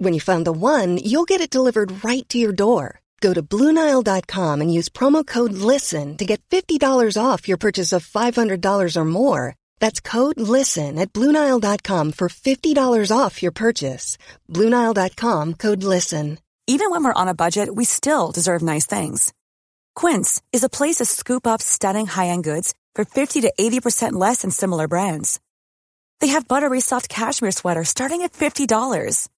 [0.00, 3.00] When you find the one, you'll get it delivered right to your door.
[3.20, 8.06] Go to Bluenile.com and use promo code LISTEN to get $50 off your purchase of
[8.06, 9.56] $500 or more.
[9.80, 14.18] That's code LISTEN at Bluenile.com for $50 off your purchase.
[14.48, 16.38] Bluenile.com code LISTEN.
[16.68, 19.32] Even when we're on a budget, we still deserve nice things.
[19.96, 24.42] Quince is a place to scoop up stunning high-end goods for 50 to 80% less
[24.42, 25.40] than similar brands.
[26.20, 29.28] They have buttery soft cashmere sweaters starting at $50,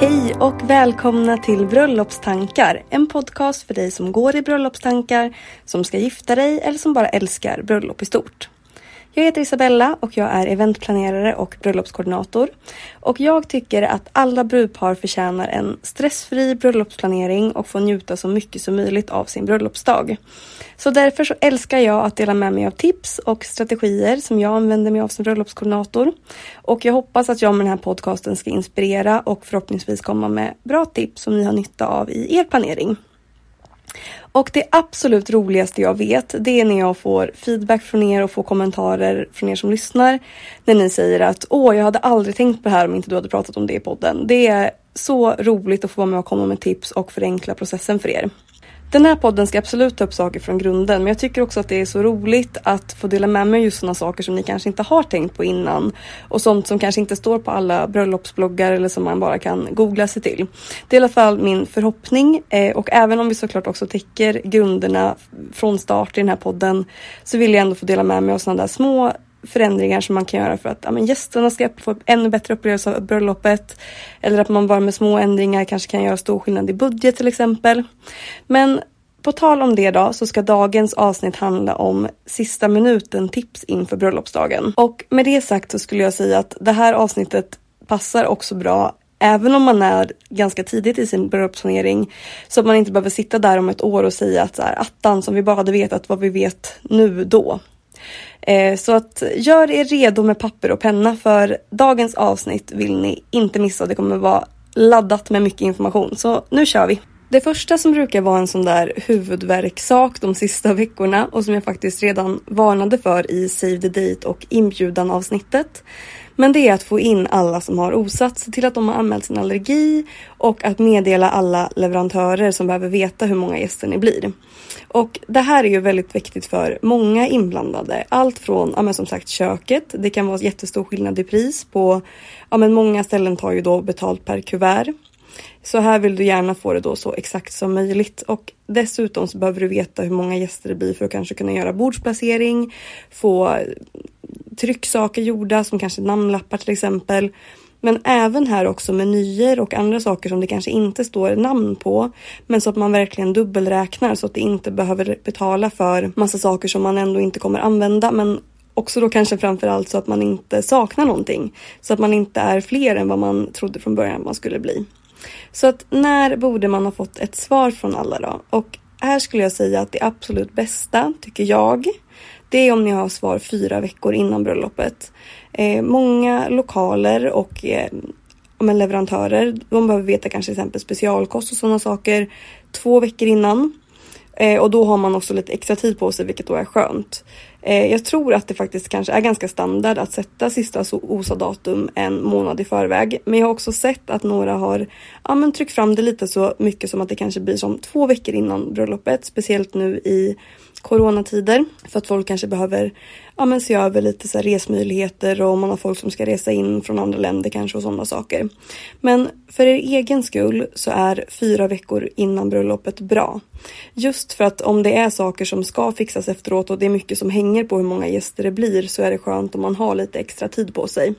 [0.00, 2.82] Hej och välkomna till Bröllopstankar.
[2.90, 7.08] En podcast för dig som går i bröllopstankar, som ska gifta dig eller som bara
[7.08, 8.48] älskar bröllop i stort.
[9.18, 12.48] Jag heter Isabella och jag är eventplanerare och bröllopskoordinator.
[13.00, 18.62] Och jag tycker att alla brudpar förtjänar en stressfri bröllopsplanering och få njuta så mycket
[18.62, 20.16] som möjligt av sin bröllopsdag.
[20.76, 24.56] Så därför så älskar jag att dela med mig av tips och strategier som jag
[24.56, 26.12] använder mig av som bröllopskoordinator.
[26.54, 30.54] Och jag hoppas att jag med den här podcasten ska inspirera och förhoppningsvis komma med
[30.62, 32.96] bra tips som ni har nytta av i er planering.
[34.32, 38.30] Och det absolut roligaste jag vet, det är när jag får feedback från er och
[38.30, 40.18] får kommentarer från er som lyssnar.
[40.64, 43.14] När ni säger att åh, jag hade aldrig tänkt på det här om inte du
[43.14, 44.26] hade pratat om det i podden.
[44.26, 47.98] Det är så roligt att få vara med och komma med tips och förenkla processen
[47.98, 48.30] för er.
[48.90, 51.68] Den här podden ska absolut ta upp saker från grunden men jag tycker också att
[51.68, 54.68] det är så roligt att få dela med mig just sådana saker som ni kanske
[54.68, 55.92] inte har tänkt på innan
[56.28, 60.06] och sånt som kanske inte står på alla bröllopsbloggar eller som man bara kan googla
[60.06, 60.46] sig till.
[60.88, 64.40] Det är i alla fall min förhoppning eh, och även om vi såklart också täcker
[64.44, 65.14] grunderna
[65.52, 66.84] från start i den här podden
[67.24, 69.12] så vill jag ändå få dela med mig av sådana där små
[69.42, 72.94] förändringar som man kan göra för att ja, men gästerna ska få ännu bättre upplevelse
[72.94, 73.80] av bröllopet.
[74.20, 77.28] Eller att man bara med små ändringar kanske kan göra stor skillnad i budget till
[77.28, 77.82] exempel.
[78.46, 78.80] Men
[79.22, 83.96] på tal om det då så ska dagens avsnitt handla om sista minuten tips inför
[83.96, 84.72] bröllopsdagen.
[84.76, 88.94] Och med det sagt så skulle jag säga att det här avsnittet passar också bra
[89.20, 92.12] Även om man är ganska tidigt i sin bröllopsplanering
[92.48, 94.80] så att man inte behöver sitta där om ett år och säga att så här,
[94.80, 97.60] attan som vi bara hade vetat vad vi vet nu då.
[98.40, 103.24] Eh, så att gör er redo med papper och penna för dagens avsnitt vill ni
[103.30, 103.86] inte missa.
[103.86, 104.44] Det kommer vara
[104.74, 106.16] laddat med mycket information.
[106.16, 107.00] Så nu kör vi!
[107.30, 111.64] Det första som brukar vara en sån där huvudvärksak de sista veckorna och som jag
[111.64, 115.84] faktiskt redan varnade för i Save the Date och inbjudan avsnittet.
[116.40, 118.94] Men det är att få in alla som har osatt, se till att de har
[118.94, 123.98] anmält sin allergi och att meddela alla leverantörer som behöver veta hur många gäster ni
[123.98, 124.32] blir.
[124.88, 128.04] Och det här är ju väldigt viktigt för många inblandade.
[128.08, 132.00] Allt från, ja men som sagt köket, det kan vara jättestor skillnad i pris på,
[132.50, 134.88] ja men många ställen tar ju då betalt per kuvert.
[135.62, 139.38] Så här vill du gärna få det då så exakt som möjligt och dessutom så
[139.38, 142.74] behöver du veta hur många gäster det blir för att kanske kunna göra bordsplacering,
[143.10, 143.58] få
[144.60, 147.30] trycksaker gjorda som kanske namnlappar till exempel.
[147.80, 152.10] Men även här också menyer och andra saker som det kanske inte står namn på.
[152.46, 156.68] Men så att man verkligen dubbelräknar så att det inte behöver betala för massa saker
[156.68, 158.10] som man ändå inte kommer använda.
[158.10, 158.40] Men
[158.74, 161.54] också då kanske framförallt så att man inte saknar någonting.
[161.80, 164.84] Så att man inte är fler än vad man trodde från början man skulle bli.
[165.52, 168.40] Så att när borde man ha fått ett svar från alla då?
[168.50, 171.86] Och här skulle jag säga att det absolut bästa, tycker jag,
[172.48, 175.12] det är om ni har svar fyra veckor innan bröllopet.
[175.52, 177.88] Eh, många lokaler och eh,
[178.58, 182.28] men leverantörer, de behöver veta kanske till exempel specialkost och sådana saker
[182.72, 183.72] två veckor innan.
[184.40, 187.24] Eh, och då har man också lite extra tid på sig vilket då är skönt.
[187.62, 192.22] Eh, jag tror att det faktiskt kanske är ganska standard att sätta sista OSA-datum en
[192.22, 193.18] månad i förväg.
[193.24, 194.86] Men jag har också sett att några har
[195.24, 198.06] ja, men tryckt fram det lite så mycket som att det kanske blir som två
[198.06, 199.24] veckor innan bröllopet.
[199.24, 200.36] Speciellt nu i
[200.82, 202.92] coronatider för att folk kanske behöver
[203.36, 206.52] ja, men se över lite så resmöjligheter och om man har folk som ska resa
[206.52, 208.48] in från andra länder kanske och sådana saker.
[209.00, 213.40] Men för er egen skull så är fyra veckor innan bröllopet bra.
[213.94, 217.18] Just för att om det är saker som ska fixas efteråt och det är mycket
[217.18, 219.94] som hänger på hur många gäster det blir så är det skönt om man har
[219.94, 221.14] lite extra tid på sig.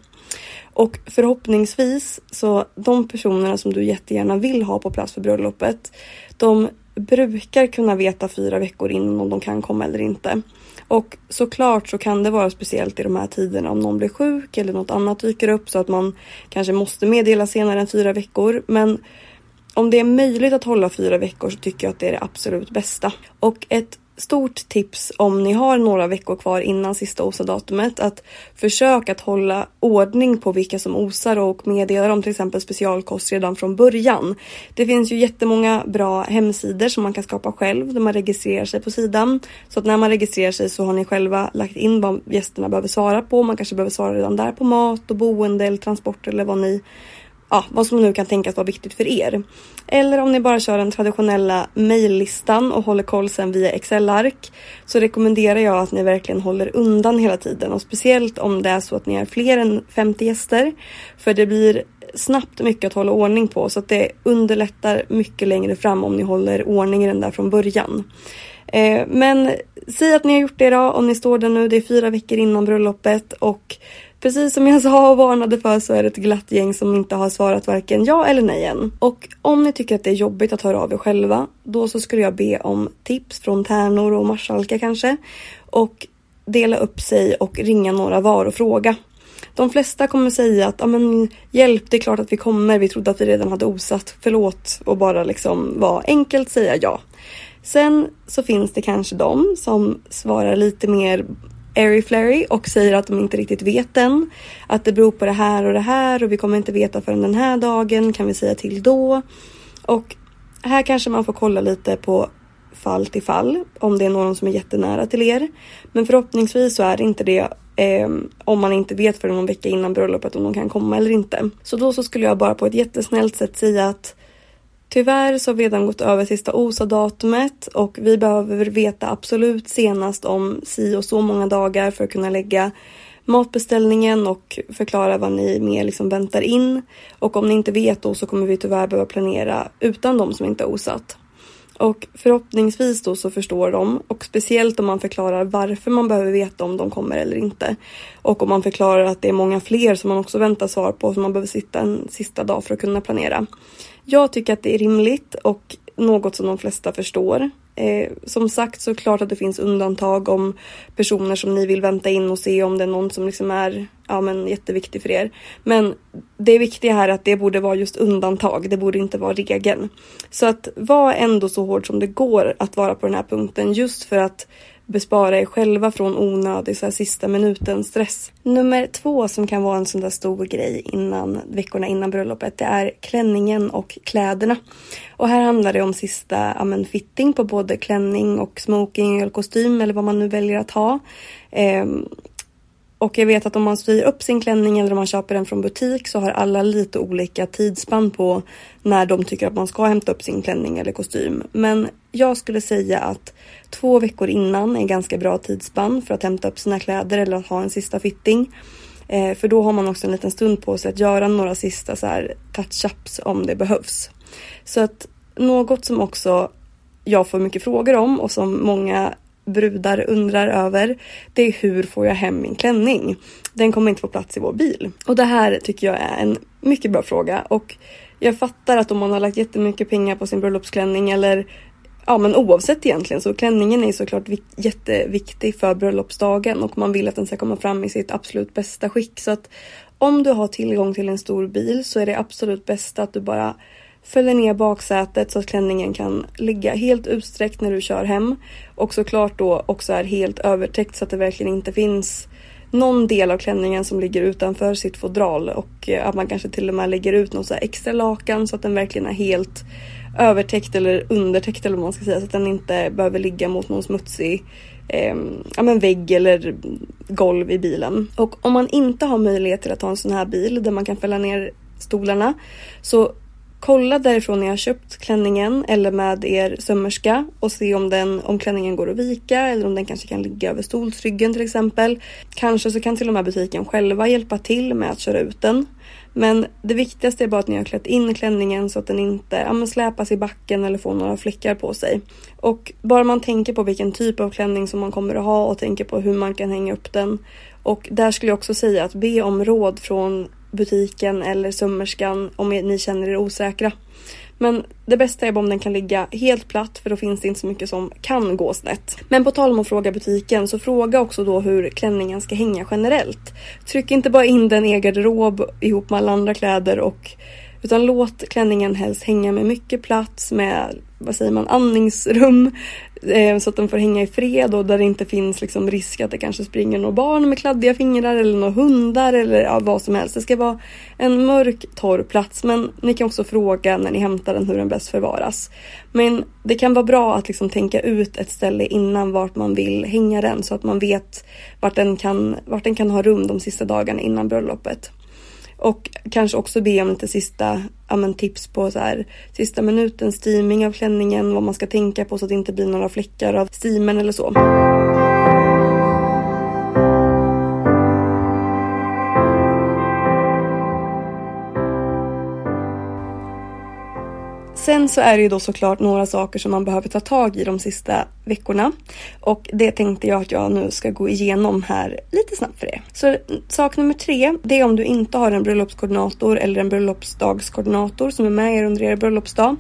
[0.74, 5.92] Och förhoppningsvis så de personerna som du jättegärna vill ha på plats för bröllopet,
[6.38, 10.42] de brukar kunna veta fyra veckor innan om de kan komma eller inte.
[10.88, 14.58] Och såklart så kan det vara speciellt i de här tiderna om någon blir sjuk
[14.58, 16.16] eller något annat dyker upp så att man
[16.50, 18.64] kanske måste meddela senare än fyra veckor.
[18.68, 18.98] Men
[19.74, 22.22] om det är möjligt att hålla fyra veckor så tycker jag att det är det
[22.22, 23.14] absolut bästa.
[23.40, 28.24] Och ett stort tips om ni har några veckor kvar innan sista OSA-datumet att
[28.56, 33.56] försök att hålla ordning på vilka som osar och meddela dem till exempel specialkost redan
[33.56, 34.36] från början.
[34.74, 38.82] Det finns ju jättemånga bra hemsidor som man kan skapa själv där man registrerar sig
[38.82, 39.40] på sidan.
[39.70, 42.88] Så att när man registrerar sig så har ni själva lagt in vad gästerna behöver
[42.88, 43.44] svara på.
[43.44, 46.82] Man kanske behöver svara redan där på mat och boende eller transport eller vad ni
[47.50, 49.44] ja, vad som nu kan tänkas vara viktigt för er.
[49.88, 54.52] Eller om ni bara kör den traditionella mejllistan och håller koll sen via Excel-ark
[54.86, 58.80] så rekommenderar jag att ni verkligen håller undan hela tiden och speciellt om det är
[58.80, 60.74] så att ni är fler än 50 gäster.
[61.18, 65.76] För det blir snabbt mycket att hålla ordning på så att det underlättar mycket längre
[65.76, 68.04] fram om ni håller ordning i den där från början.
[68.68, 69.52] Eh, men
[69.88, 72.10] säg att ni har gjort det idag om ni står där nu, det är fyra
[72.10, 73.78] veckor innan bröllopet och
[74.22, 77.16] Precis som jag sa och varnade för så är det ett glatt gäng som inte
[77.16, 78.92] har svarat varken ja eller nej än.
[79.00, 82.00] Och om ni tycker att det är jobbigt att höra av er själva, då så
[82.00, 85.18] skulle jag be om tips från tärnor och marskalkar kanske.
[85.66, 86.08] Och
[86.46, 88.96] dela upp sig och ringa några var och fråga.
[89.56, 92.80] De flesta kommer säga att men, hjälp, det är klart att vi kommer.
[92.80, 94.16] Vi trodde att vi redan hade osat.
[94.22, 97.00] Förlåt och bara liksom vara enkelt säga ja.
[97.64, 101.26] Sen så finns det kanske de som svarar lite mer
[101.76, 104.30] airy flary och säger att de inte riktigt vet än.
[104.68, 107.22] Att det beror på det här och det här och vi kommer inte veta förrän
[107.22, 108.14] den här dagen.
[108.14, 109.22] Kan vi säga till då?
[109.86, 110.16] Och
[110.62, 112.30] här kanske man får kolla lite på
[112.74, 115.48] fall till fall om det är någon som är jättenära till er.
[115.92, 118.10] Men förhoppningsvis så är det inte det eh,
[118.46, 121.50] om man inte vet förrän någon vecka innan bröllopet om de kan komma eller inte.
[121.64, 124.16] Så då så skulle jag bara på ett jättesnällt sätt säga att
[124.90, 130.26] Tyvärr så har vi redan gått över sista OSA-datumet och vi behöver veta absolut senast
[130.26, 132.72] om si och så många dagar för att kunna lägga
[133.26, 136.82] matbeställningen och förklara vad ni mer liksom väntar in.
[137.20, 140.46] Och om ni inte vet då så kommer vi tyvärr behöva planera utan de som
[140.46, 141.18] inte har osat.
[141.78, 146.64] Och förhoppningsvis då så förstår de och speciellt om man förklarar varför man behöver veta
[146.64, 147.76] om de kommer eller inte.
[148.22, 151.14] Och om man förklarar att det är många fler som man också väntar svar på
[151.14, 153.46] som man behöver sitta en sista dag för att kunna planera.
[154.12, 157.50] Jag tycker att det är rimligt och något som de flesta förstår.
[157.76, 160.58] Eh, som sagt så klart att det finns undantag om
[160.96, 163.88] personer som ni vill vänta in och se om det är någon som liksom är
[164.08, 165.32] ja, men jätteviktig för er.
[165.64, 165.96] Men
[166.38, 168.70] det viktiga här är att det borde vara just undantag.
[168.70, 169.90] Det borde inte vara regeln.
[170.30, 173.74] Så att var ändå så hård som det går att vara på den här punkten
[173.74, 174.48] just för att
[174.90, 178.32] bespara er själva från onödig så här, sista minuten stress.
[178.44, 182.66] Nummer två som kan vara en sån där stor grej innan veckorna innan bröllopet det
[182.66, 184.56] är klänningen och kläderna.
[185.18, 189.32] Och här handlar det om sista ja, men, fitting på både klänning och smoking eller
[189.32, 191.00] kostym eller vad man nu väljer att ha.
[191.52, 192.10] Ehm,
[193.00, 195.46] och jag vet att om man styr upp sin klänning eller om man köper den
[195.46, 198.42] från butik så har alla lite olika tidsspann på
[198.84, 201.44] när de tycker att man ska hämta upp sin klänning eller kostym.
[201.52, 203.34] Men jag skulle säga att
[203.70, 207.48] två veckor innan är ganska bra tidsspann för att hämta upp sina kläder eller att
[207.48, 208.56] ha en sista fitting.
[209.08, 211.96] Eh, för då har man också en liten stund på sig att göra några sista
[211.96, 214.10] så här touch-ups om det behövs.
[214.66, 216.52] Så att något som också
[217.06, 219.14] jag får mycket frågor om och som många
[219.50, 220.98] brudar undrar över,
[221.34, 223.16] det är hur får jag hem min klänning?
[223.54, 224.92] Den kommer inte få plats i vår bil.
[225.06, 227.76] Och det här tycker jag är en mycket bra fråga och
[228.20, 231.46] jag fattar att om man har lagt jättemycket pengar på sin bröllopsklänning eller
[232.06, 234.24] ja men oavsett egentligen så klänningen är såklart
[234.56, 238.90] jätteviktig för bröllopsdagen och man vill att den ska komma fram i sitt absolut bästa
[238.90, 239.20] skick.
[239.20, 239.50] Så att
[239.98, 243.22] om du har tillgång till en stor bil så är det absolut bästa att du
[243.22, 243.56] bara
[244.04, 248.36] fäller ner baksätet så att klänningen kan ligga helt utsträckt när du kör hem.
[248.76, 252.28] Och såklart då också är helt övertäckt så att det verkligen inte finns
[252.72, 256.70] någon del av klänningen som ligger utanför sitt fodral och eh, att man kanske till
[256.70, 259.64] och med lägger ut något så extra lakan så att den verkligen är helt
[260.20, 263.70] övertäckt eller undertäckt eller vad man ska säga så att den inte behöver ligga mot
[263.70, 264.44] någon smutsig
[264.88, 265.16] eh,
[265.56, 266.56] ja, men vägg eller
[267.08, 268.08] golv i bilen.
[268.16, 270.86] Och om man inte har möjlighet till att ha en sån här bil där man
[270.86, 272.34] kan fälla ner stolarna
[272.82, 273.12] så
[273.60, 278.40] kolla därifrån ni har köpt klänningen eller med er sömmerska och se om, den, om
[278.40, 282.00] klänningen går att vika eller om den kanske kan ligga över stolsryggen till exempel.
[282.34, 285.66] Kanske så kan till och med butiken själva hjälpa till med att köra ut den.
[286.14, 289.36] Men det viktigaste är bara att ni har klätt in klänningen så att den inte
[289.36, 292.02] ja, släpas i backen eller får några fläckar på sig.
[292.38, 295.58] Och bara man tänker på vilken typ av klänning som man kommer att ha och
[295.58, 297.18] tänker på hur man kan hänga upp den.
[297.64, 302.50] Och där skulle jag också säga att be om råd från butiken eller sömmerskan om
[302.50, 303.72] ni känner er osäkra.
[304.42, 307.40] Men det bästa är om den kan ligga helt platt för då finns det inte
[307.40, 308.98] så mycket som kan gå snett.
[309.10, 312.66] Men på tal om att fråga butiken så fråga också då hur klänningen ska hänga
[312.72, 313.34] generellt.
[313.66, 317.12] Tryck inte bara in den i er garderob ihop med alla andra kläder och
[317.62, 322.52] utan låt klänningen helst hänga med mycket plats med vad säger man, andningsrum
[323.02, 326.02] eh, så att den får hänga i fred och där det inte finns liksom risk
[326.02, 329.82] att det kanske springer några barn med kladdiga fingrar eller några hundar eller ja, vad
[329.82, 330.14] som helst.
[330.14, 330.60] Det ska vara
[330.98, 334.68] en mörk torr plats men ni kan också fråga när ni hämtar den hur den
[334.68, 335.52] bäst förvaras.
[335.92, 339.86] Men det kan vara bra att liksom tänka ut ett ställe innan vart man vill
[339.86, 341.26] hänga den så att man vet
[341.60, 344.92] vart den kan, vart den kan ha rum de sista dagarna innan bröllopet.
[345.60, 350.12] Och kanske också be om lite sista ja, men tips på så här, sista minuten
[350.12, 353.34] steaming av klänningen, vad man ska tänka på så att det inte blir några fläckar
[353.34, 354.34] av steamen eller så.
[364.70, 367.44] Sen så är det ju då såklart några saker som man behöver ta tag i
[367.44, 368.72] de sista veckorna.
[369.20, 372.82] Och det tänkte jag att jag nu ska gå igenom här lite snabbt för er.
[372.94, 373.16] Så
[373.48, 378.26] sak nummer tre, det är om du inte har en bröllopskoordinator eller en bröllopsdagskoordinator som
[378.26, 379.56] är med er under er bröllopsdag.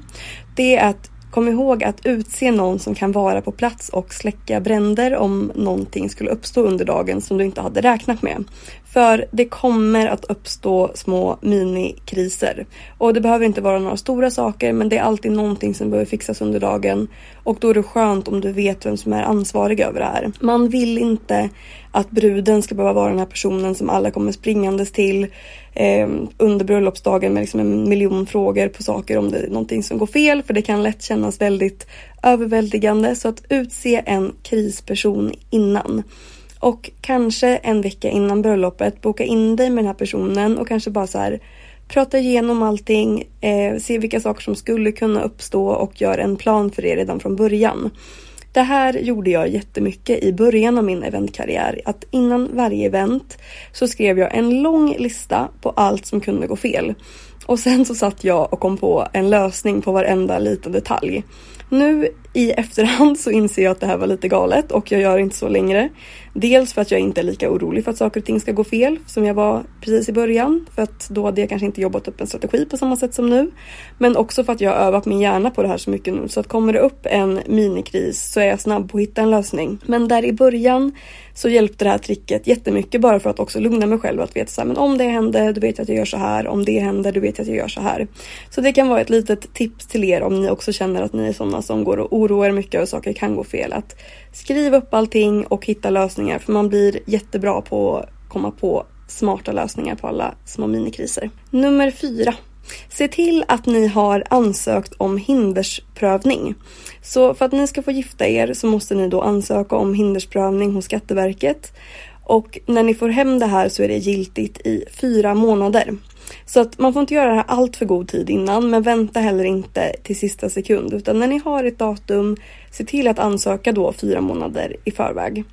[0.56, 4.60] Det är att Kom ihåg att utse någon som kan vara på plats och släcka
[4.60, 8.44] bränder om någonting skulle uppstå under dagen som du inte hade räknat med.
[8.94, 12.66] För det kommer att uppstå små minikriser.
[12.98, 16.06] Och det behöver inte vara några stora saker men det är alltid någonting som behöver
[16.06, 17.08] fixas under dagen.
[17.44, 20.32] Och då är det skönt om du vet vem som är ansvarig över det här.
[20.40, 21.50] Man vill inte
[21.92, 25.28] att bruden ska behöva vara den här personen som alla kommer springandes till
[25.74, 29.98] eh, under bröllopsdagen med liksom en miljon frågor på saker om det är någonting som
[29.98, 30.44] går fel.
[30.44, 31.88] För det kan lätt kännas väldigt
[32.24, 33.16] överväldigande.
[33.16, 36.04] Så att utse en krisperson innan.
[36.60, 40.90] Och kanske en vecka innan bröllopet boka in dig med den här personen och kanske
[40.90, 41.40] bara så här
[41.88, 46.72] prata igenom allting, eh, se vilka saker som skulle kunna uppstå och gör en plan
[46.72, 47.90] för det redan från början.
[48.54, 51.82] Det här gjorde jag jättemycket i början av min eventkarriär.
[51.86, 53.38] Att innan varje event
[53.72, 56.94] så skrev jag en lång lista på allt som kunde gå fel.
[57.46, 61.24] Och sen så satt jag och kom på en lösning på varenda liten detalj.
[61.70, 65.18] Nu i efterhand så inser jag att det här var lite galet och jag gör
[65.18, 65.90] inte så längre.
[66.34, 68.64] Dels för att jag inte är lika orolig för att saker och ting ska gå
[68.64, 70.66] fel som jag var precis i början.
[70.76, 73.30] För att då hade jag kanske inte jobbat upp en strategi på samma sätt som
[73.30, 73.52] nu.
[73.98, 76.28] Men också för att jag har övat min hjärna på det här så mycket nu.
[76.28, 79.32] Så att kommer det upp en minikris så är jag snabb på att hitta en
[79.32, 79.80] lösning.
[79.86, 80.92] Men där i början
[81.34, 84.52] så hjälpte det här tricket jättemycket bara för att också lugna mig själv att veta
[84.52, 86.48] så här, men om det händer då vet jag att jag gör så här.
[86.48, 88.08] Om det händer då vet jag att jag gör så här.
[88.50, 91.28] Så det kan vara ett litet tips till er om ni också känner att ni
[91.28, 93.74] är sådana som går och Oroa er mycket och saker kan gå fel.
[93.74, 93.96] Att
[94.34, 99.52] skriv upp allting och hitta lösningar för man blir jättebra på att komma på smarta
[99.52, 101.30] lösningar på alla små minikriser.
[101.50, 102.34] Nummer fyra.
[102.90, 106.56] Se till att ni har ansökt om hindersprövning.
[107.02, 110.74] Så för att ni ska få gifta er så måste ni då ansöka om hindersprövning
[110.74, 111.74] hos Skatteverket.
[112.24, 115.98] Och när ni får hem det här så är det giltigt i fyra månader.
[116.46, 119.20] Så att man får inte göra det här allt för god tid innan men vänta
[119.20, 122.38] heller inte till sista sekund utan när ni har ett datum
[122.72, 125.44] se till att ansöka då fyra månader i förväg.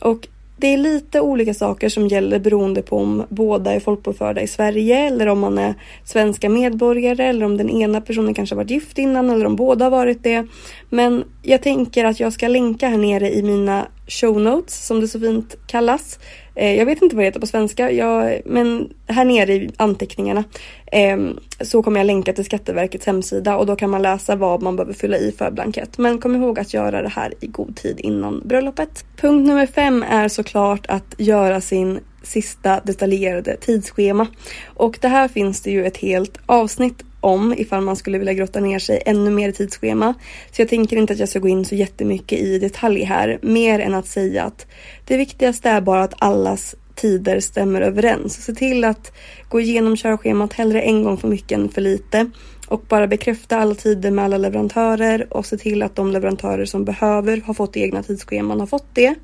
[0.00, 0.28] Och
[0.60, 4.98] det är lite olika saker som gäller beroende på om båda är folkbokförda i Sverige
[4.98, 9.30] eller om man är svenska medborgare eller om den ena personen kanske varit gift innan
[9.30, 10.46] eller om båda har varit det.
[10.88, 15.08] Men jag tänker att jag ska länka här nere i mina show notes som det
[15.08, 16.18] så fint kallas
[16.60, 20.44] Eh, jag vet inte vad det heter på svenska, jag, men här nere i anteckningarna.
[20.92, 21.18] Eh,
[21.60, 24.92] så kommer jag länka till Skatteverkets hemsida och då kan man läsa vad man behöver
[24.92, 25.98] fylla i för blankett.
[25.98, 29.04] Men kom ihåg att göra det här i god tid innan bröllopet.
[29.16, 34.26] Punkt nummer fem är såklart att göra sin sista detaljerade tidsschema.
[34.66, 38.60] Och det här finns det ju ett helt avsnitt om ifall man skulle vilja grotta
[38.60, 40.14] ner sig ännu mer i tidsschema.
[40.52, 43.78] Så jag tänker inte att jag ska gå in så jättemycket i detalj här, mer
[43.78, 44.66] än att säga att
[45.06, 48.44] det viktigaste är bara att allas tider stämmer överens.
[48.44, 49.12] Se till att
[49.48, 52.30] gå igenom körschemat hellre en gång för mycket än för lite.
[52.68, 56.84] Och bara bekräfta alla tider med alla leverantörer och se till att de leverantörer som
[56.84, 59.14] behöver har fått egna tidsscheman har fått det.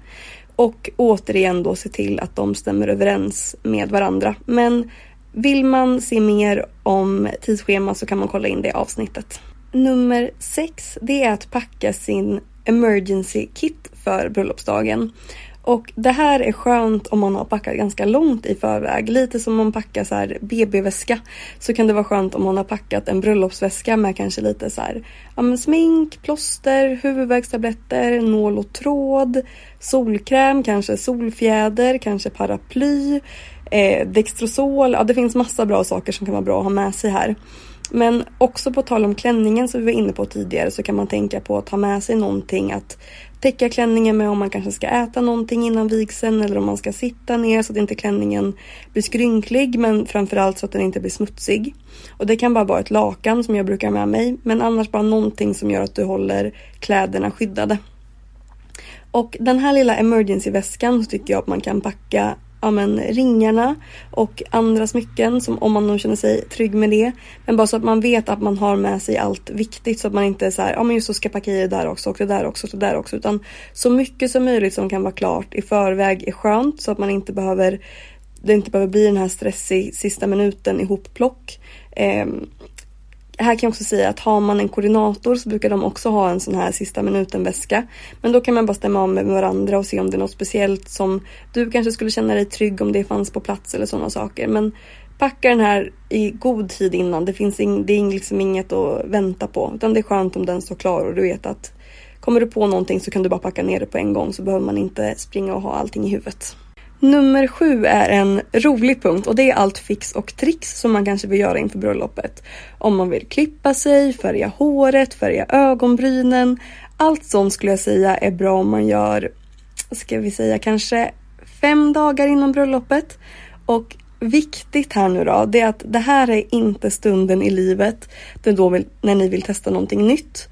[0.56, 4.34] Och återigen då se till att de stämmer överens med varandra.
[4.46, 4.90] Men
[5.32, 9.40] vill man se mer om tidsschema så kan man kolla in det avsnittet.
[9.72, 15.12] Nummer sex, det är att packa sin emergency kit för bröllopsdagen.
[15.66, 19.08] Och det här är skönt om man har packat ganska långt i förväg.
[19.08, 21.18] Lite som man packar så här BB-väska.
[21.58, 24.80] Så kan det vara skönt om man har packat en bröllopsväska med kanske lite så
[24.80, 25.02] här,
[25.36, 29.42] ja men smink, plåster, huvudvärkstabletter, nål och tråd,
[29.80, 33.20] solkräm, kanske solfjäder, kanske paraply,
[33.70, 34.92] eh, Dextrosol.
[34.92, 37.34] Ja, det finns massa bra saker som kan vara bra att ha med sig här.
[37.90, 41.06] Men också på tal om klänningen som vi var inne på tidigare så kan man
[41.06, 42.98] tänka på att ha med sig någonting att
[43.40, 46.92] täcka klänningen med om man kanske ska äta någonting innan vigseln eller om man ska
[46.92, 48.52] sitta ner så att inte klänningen
[48.92, 51.74] blir skrynklig men framförallt så att den inte blir smutsig.
[52.10, 54.90] Och det kan bara vara ett lakan som jag brukar ha med mig men annars
[54.90, 57.78] bara någonting som gör att du håller kläderna skyddade.
[59.10, 63.00] Och den här lilla emergency väskan så tycker jag att man kan packa ja, men,
[63.00, 63.74] ringarna
[64.10, 67.12] och andra smycken som, om man nu känner sig trygg med det.
[67.46, 70.14] Men bara så att man vet att man har med sig allt viktigt så att
[70.14, 72.10] man inte är så här, ja men just så ska packa i det där också
[72.10, 73.16] och det där också och det där också.
[73.16, 73.40] Utan
[73.72, 77.10] så mycket som möjligt som kan vara klart i förväg är skönt så att man
[77.10, 77.80] inte behöver
[78.42, 81.58] det inte behöver bli den här stressig sista minuten ihopplock.
[81.90, 82.26] Eh,
[83.36, 86.30] här kan jag också säga att har man en koordinator så brukar de också ha
[86.30, 87.86] en sån här sista minuten väska.
[88.22, 90.30] Men då kan man bara stämma av med varandra och se om det är något
[90.30, 91.20] speciellt som
[91.52, 94.48] du kanske skulle känna dig trygg om det fanns på plats eller sådana saker.
[94.48, 94.72] Men
[95.18, 97.24] packa den här i god tid innan.
[97.24, 100.46] Det finns in, det är liksom inget att vänta på utan det är skönt om
[100.46, 101.72] den står klar och du vet att
[102.20, 104.42] kommer du på någonting så kan du bara packa ner det på en gång så
[104.42, 106.56] behöver man inte springa och ha allting i huvudet.
[107.00, 111.04] Nummer sju är en rolig punkt och det är allt fix och tricks som man
[111.04, 112.42] kanske vill göra inför bröllopet.
[112.78, 116.58] Om man vill klippa sig, färga håret, färga ögonbrynen.
[116.96, 119.30] Allt sånt skulle jag säga är bra om man gör,
[119.92, 121.10] ska vi säga kanske
[121.60, 123.18] fem dagar innan bröllopet.
[123.66, 128.08] Och viktigt här nu då, det är att det här är inte stunden i livet
[128.42, 130.48] det då när ni vill testa någonting nytt.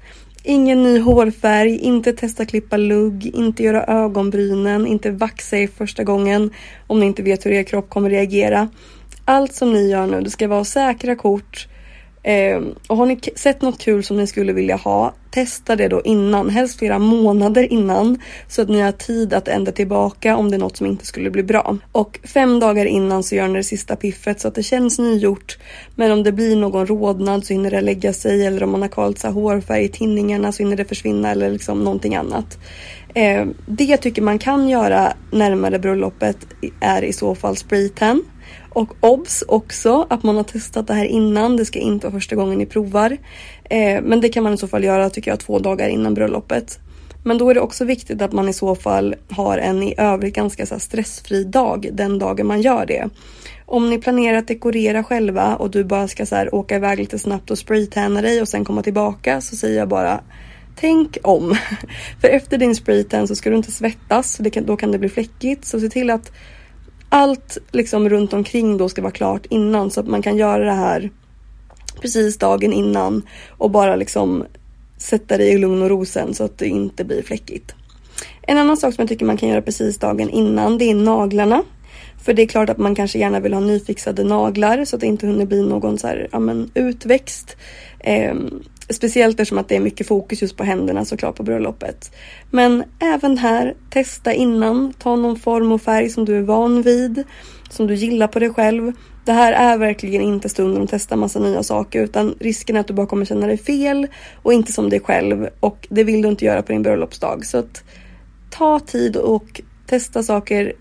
[0.47, 6.49] Ingen ny hårfärg, inte testa klippa lugg, inte göra ögonbrynen, inte vaxa er första gången
[6.87, 8.69] om ni inte vet hur er kropp kommer reagera.
[9.25, 11.67] Allt som ni gör nu, det ska vara säkra kort,
[12.25, 16.01] Eh, och har ni sett något kul som ni skulle vilja ha, testa det då
[16.01, 20.57] innan, helst flera månader innan så att ni har tid att ändra tillbaka om det
[20.57, 21.77] är något som inte skulle bli bra.
[21.91, 25.57] Och fem dagar innan så gör ni det sista piffet så att det känns nygjort.
[25.95, 28.89] Men om det blir någon rodnad så hinner det lägga sig eller om man har
[28.89, 32.57] kvar hårfärg i tinningarna så hinner det försvinna eller liksom någonting annat.
[33.13, 36.37] Eh, det jag tycker man kan göra närmare bröllopet
[36.79, 38.23] är i så fall spraytan.
[38.75, 41.57] Och obs också att man har testat det här innan.
[41.57, 43.17] Det ska inte vara första gången ni provar.
[43.63, 46.79] Eh, men det kan man i så fall göra tycker jag två dagar innan bröllopet.
[47.23, 50.35] Men då är det också viktigt att man i så fall har en i övrigt
[50.35, 53.09] ganska så stressfri dag den dagen man gör det.
[53.65, 57.19] Om ni planerar att dekorera själva och du bara ska så här åka iväg lite
[57.19, 60.21] snabbt och spraytanna dig och sen komma tillbaka så säger jag bara
[60.75, 61.57] Tänk om!
[62.21, 65.65] För efter din spraytan så ska du inte svettas, för då kan det bli fläckigt.
[65.65, 66.31] Så se till att
[67.15, 70.71] allt liksom runt omkring då ska vara klart innan så att man kan göra det
[70.71, 71.09] här
[72.01, 73.21] precis dagen innan
[73.57, 74.45] och bara liksom
[74.97, 77.75] sätta det i lugn och ro sen så att det inte blir fläckigt.
[78.41, 81.63] En annan sak som jag tycker man kan göra precis dagen innan det är naglarna.
[82.23, 85.07] För det är klart att man kanske gärna vill ha nyfixade naglar så att det
[85.07, 87.57] inte hinner bli någon så här, ja, men, utväxt.
[87.99, 88.35] Eh,
[88.89, 92.15] Speciellt eftersom att det är mycket fokus just på händerna såklart på bröllopet.
[92.51, 94.93] Men även här, testa innan.
[94.93, 97.23] Ta någon form och färg som du är van vid.
[97.69, 98.91] Som du gillar på dig själv.
[99.25, 102.87] Det här är verkligen inte stunden att testa massa nya saker utan risken är att
[102.87, 104.07] du bara kommer känna dig fel
[104.43, 107.45] och inte som dig själv och det vill du inte göra på din bröllopsdag.
[107.45, 107.83] Så att
[108.49, 110.73] ta tid och testa saker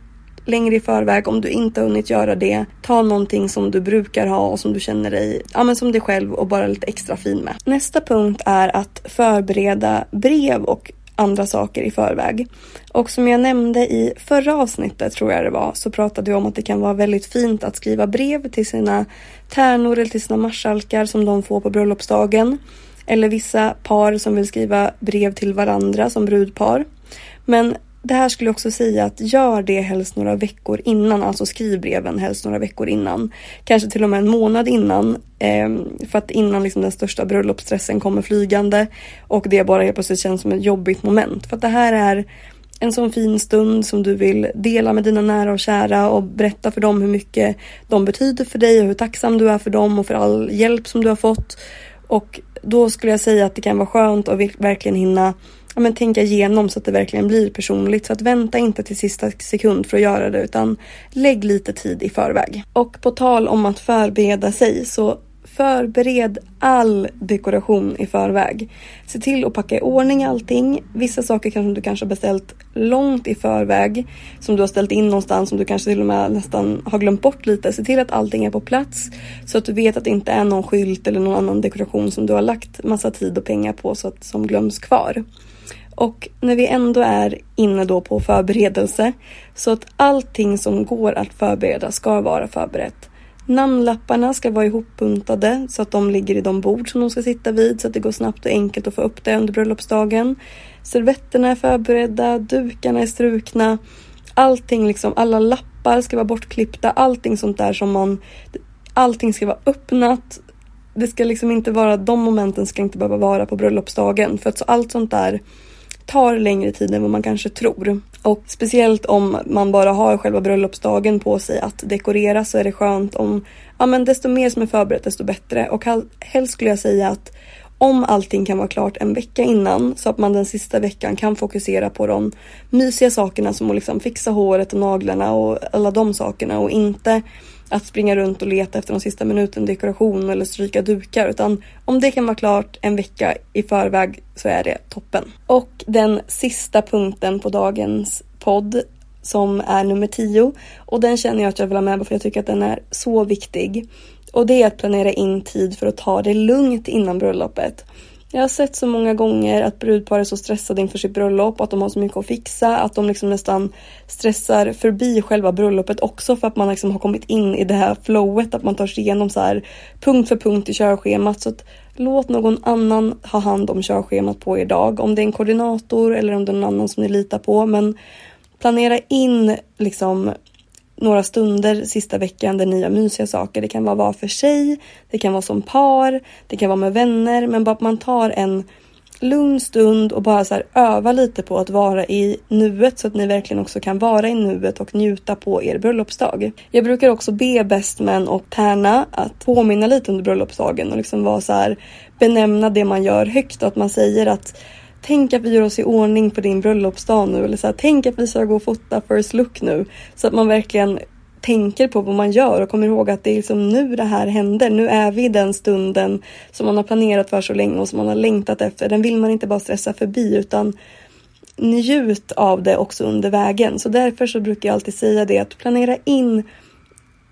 [0.44, 2.64] längre i förväg om du inte har hunnit göra det.
[2.82, 6.00] Ta någonting som du brukar ha och som du känner dig ja, men som dig
[6.00, 7.54] själv och bara lite extra fin med.
[7.64, 12.48] Nästa punkt är att förbereda brev och andra saker i förväg.
[12.92, 16.46] Och som jag nämnde i förra avsnittet tror jag det var så pratade vi om
[16.46, 19.04] att det kan vara väldigt fint att skriva brev till sina
[19.48, 22.58] tärnor eller till sina marskalkar som de får på bröllopsdagen.
[23.06, 26.84] Eller vissa par som vill skriva brev till varandra som brudpar.
[27.44, 31.46] Men det här skulle jag också säga att gör det helst några veckor innan, alltså
[31.46, 33.32] skriv breven helst några veckor innan.
[33.64, 35.16] Kanske till och med en månad innan.
[35.38, 38.86] Ehm, för att innan liksom den största bröllopsstressen kommer flygande
[39.28, 41.46] och det bara helt plötsligt känns som ett jobbigt moment.
[41.46, 42.24] För att det här är
[42.80, 46.70] en sån fin stund som du vill dela med dina nära och kära och berätta
[46.70, 47.56] för dem hur mycket
[47.88, 50.86] de betyder för dig och hur tacksam du är för dem och för all hjälp
[50.88, 51.58] som du har fått.
[52.06, 55.34] Och då skulle jag säga att det kan vara skönt att verkligen hinna
[55.74, 58.06] ja, men tänka igenom så att det verkligen blir personligt.
[58.06, 60.76] Så att vänta inte till sista sekund för att göra det utan
[61.10, 62.64] lägg lite tid i förväg.
[62.72, 65.18] Och på tal om att förbereda sig så
[65.56, 68.70] Förbered all dekoration i förväg.
[69.06, 70.82] Se till att packa i ordning allting.
[70.94, 74.06] Vissa saker kanske du kanske har beställt långt i förväg.
[74.40, 77.22] Som du har ställt in någonstans som du kanske till och med nästan har glömt
[77.22, 77.72] bort lite.
[77.72, 79.10] Se till att allting är på plats.
[79.46, 82.26] Så att du vet att det inte är någon skylt eller någon annan dekoration som
[82.26, 85.24] du har lagt massa tid och pengar på så att, som glöms kvar.
[85.94, 89.12] Och när vi ändå är inne då på förberedelse
[89.54, 93.10] så att allting som går att förbereda ska vara förberett.
[93.46, 97.52] Namnlapparna ska vara ihopbuntade så att de ligger i de bord som de ska sitta
[97.52, 100.36] vid så att det går snabbt och enkelt att få upp det under bröllopsdagen.
[100.82, 103.78] Servetterna är förberedda, dukarna är strukna.
[104.34, 108.20] Allting liksom, alla lappar ska vara bortklippta, allting sånt där som man...
[108.94, 110.40] Allting ska vara öppnat.
[110.94, 114.58] Det ska liksom inte vara, de momenten ska inte behöva vara på bröllopsdagen för att
[114.58, 115.40] så allt sånt där
[116.06, 118.00] tar längre tid än vad man kanske tror.
[118.22, 122.72] Och speciellt om man bara har själva bröllopsdagen på sig att dekorera så är det
[122.72, 123.44] skönt om,
[123.78, 125.68] ja men desto mer som är förberett desto bättre.
[125.68, 125.84] Och
[126.20, 127.32] helst skulle jag säga att
[127.78, 131.36] om allting kan vara klart en vecka innan så att man den sista veckan kan
[131.36, 132.32] fokusera på de
[132.70, 137.22] mysiga sakerna som att liksom fixa håret och naglarna och alla de sakerna och inte
[137.74, 142.00] att springa runt och leta efter de sista minuten dekoration eller stryka dukar utan om
[142.00, 145.32] det kan vara klart en vecka i förväg så är det toppen.
[145.46, 148.82] Och den sista punkten på dagens podd
[149.22, 152.22] som är nummer 10 och den känner jag att jag vill ha med för jag
[152.22, 153.88] tycker att den är så viktig.
[154.32, 157.84] Och det är att planera in tid för att ta det lugnt innan bröllopet.
[158.34, 161.70] Jag har sett så många gånger att brudpar är så stressade inför sitt bröllop, att
[161.70, 163.72] de har så mycket att fixa, att de liksom nästan
[164.06, 167.96] stressar förbi själva bröllopet också för att man liksom har kommit in i det här
[168.02, 169.64] flowet, att man tar sig igenom så här
[170.00, 171.40] punkt för punkt i körschemat.
[171.40, 171.64] Så att
[171.96, 176.16] låt någon annan ha hand om körschemat på er dag, om det är en koordinator
[176.16, 177.66] eller om det är någon annan som ni litar på.
[177.66, 177.98] Men
[178.58, 180.30] planera in liksom
[181.04, 183.60] några stunder sista veckan där ni gör mysiga saker.
[183.60, 184.78] Det kan vara var för sig,
[185.10, 188.30] det kan vara som par, det kan vara med vänner, men bara att man tar
[188.30, 188.64] en
[189.20, 193.14] lugn stund och bara så här öva lite på att vara i nuet så att
[193.14, 196.52] ni verkligen också kan vara i nuet och njuta på er bröllopsdag.
[196.70, 201.40] Jag brukar också be bestmän och tärna att påminna lite under bröllopsdagen och liksom vara
[201.40, 201.76] så här
[202.18, 204.60] benämna det man gör högt och att man säger att
[205.06, 207.44] tänk att vi gör oss i ordning på din bröllopsdag nu.
[207.44, 209.84] Eller så här, tänk att vi ska gå och fota first look nu.
[210.14, 210.98] Så att man verkligen
[211.40, 214.26] tänker på vad man gör och kommer ihåg att det är liksom nu det här
[214.26, 214.70] händer.
[214.70, 217.96] Nu är vi i den stunden som man har planerat för så länge och som
[217.96, 218.88] man har längtat efter.
[218.88, 220.72] Den vill man inte bara stressa förbi utan
[221.56, 223.78] njut av det också under vägen.
[223.78, 226.42] Så därför så brukar jag alltid säga det att planera in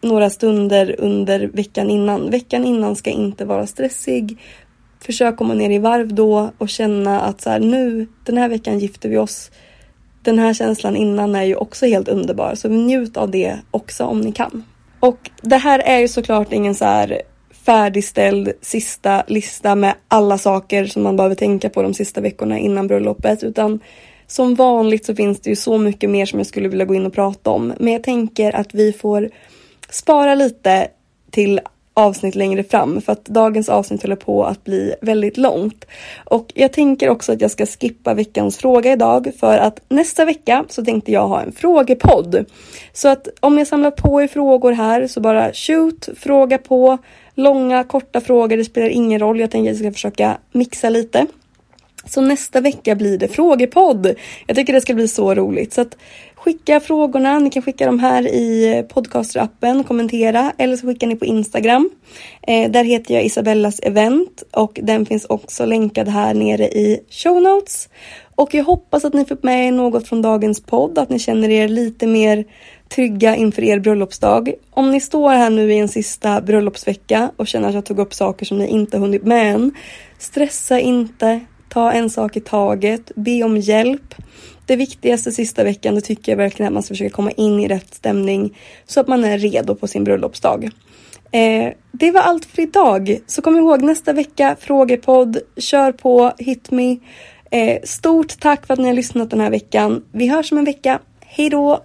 [0.01, 2.31] några stunder under veckan innan.
[2.31, 4.39] Veckan innan ska inte vara stressig
[5.05, 8.79] försök komma ner i varv då och känna att så här, nu, den här veckan
[8.79, 9.51] gifter vi oss.
[10.23, 14.21] Den här känslan innan är ju också helt underbar, så njut av det också om
[14.21, 14.65] ni kan.
[15.01, 17.23] Och det här är ju såklart ingen så här
[17.65, 22.87] färdigställd sista lista med alla saker som man behöver tänka på de sista veckorna innan
[22.87, 23.81] bröllopet, utan
[24.27, 27.07] som vanligt så finns det ju så mycket mer som jag skulle vilja gå in
[27.07, 27.75] och prata om.
[27.79, 29.31] Men jag tänker att vi får
[29.91, 30.89] spara lite
[31.31, 31.61] till
[31.95, 35.85] avsnitt längre fram för att dagens avsnitt håller på att bli väldigt långt.
[36.25, 40.65] Och jag tänker också att jag ska skippa veckans fråga idag för att nästa vecka
[40.69, 42.45] så tänkte jag ha en frågepodd.
[42.93, 46.99] Så att om jag samlar på er frågor här så bara shoot, fråga på.
[47.35, 49.41] Långa, korta frågor, det spelar ingen roll.
[49.41, 51.27] Jag tänker att jag ska försöka mixa lite.
[52.07, 54.15] Så nästa vecka blir det frågepodd.
[54.47, 55.73] Jag tycker det ska bli så roligt.
[55.73, 55.97] Så att
[56.45, 61.25] Skicka frågorna, ni kan skicka dem här i podcasterappen, kommentera eller så skickar ni på
[61.25, 61.91] Instagram.
[62.43, 67.43] Eh, där heter jag Isabellas event och den finns också länkad här nere i show
[67.43, 67.89] notes.
[68.35, 71.51] Och jag hoppas att ni fick med er något från dagens podd, att ni känner
[71.51, 72.45] er lite mer
[72.89, 74.55] trygga inför er bröllopsdag.
[74.71, 78.15] Om ni står här nu i en sista bröllopsvecka och känner att jag tog upp
[78.15, 79.73] saker som ni inte hunnit med än,
[80.19, 81.41] stressa inte,
[81.73, 84.15] ta en sak i taget, be om hjälp.
[84.67, 87.69] Det viktigaste sista veckan, det tycker jag verkligen att man ska försöka komma in i
[87.69, 90.71] rätt stämning så att man är redo på sin bröllopsdag.
[91.31, 93.19] Eh, det var allt för idag.
[93.27, 96.97] Så kom ihåg nästa vecka, frågepodd, kör på, hit me.
[97.51, 100.05] Eh, stort tack för att ni har lyssnat den här veckan.
[100.13, 100.99] Vi hörs om en vecka.
[101.21, 101.85] Hej då!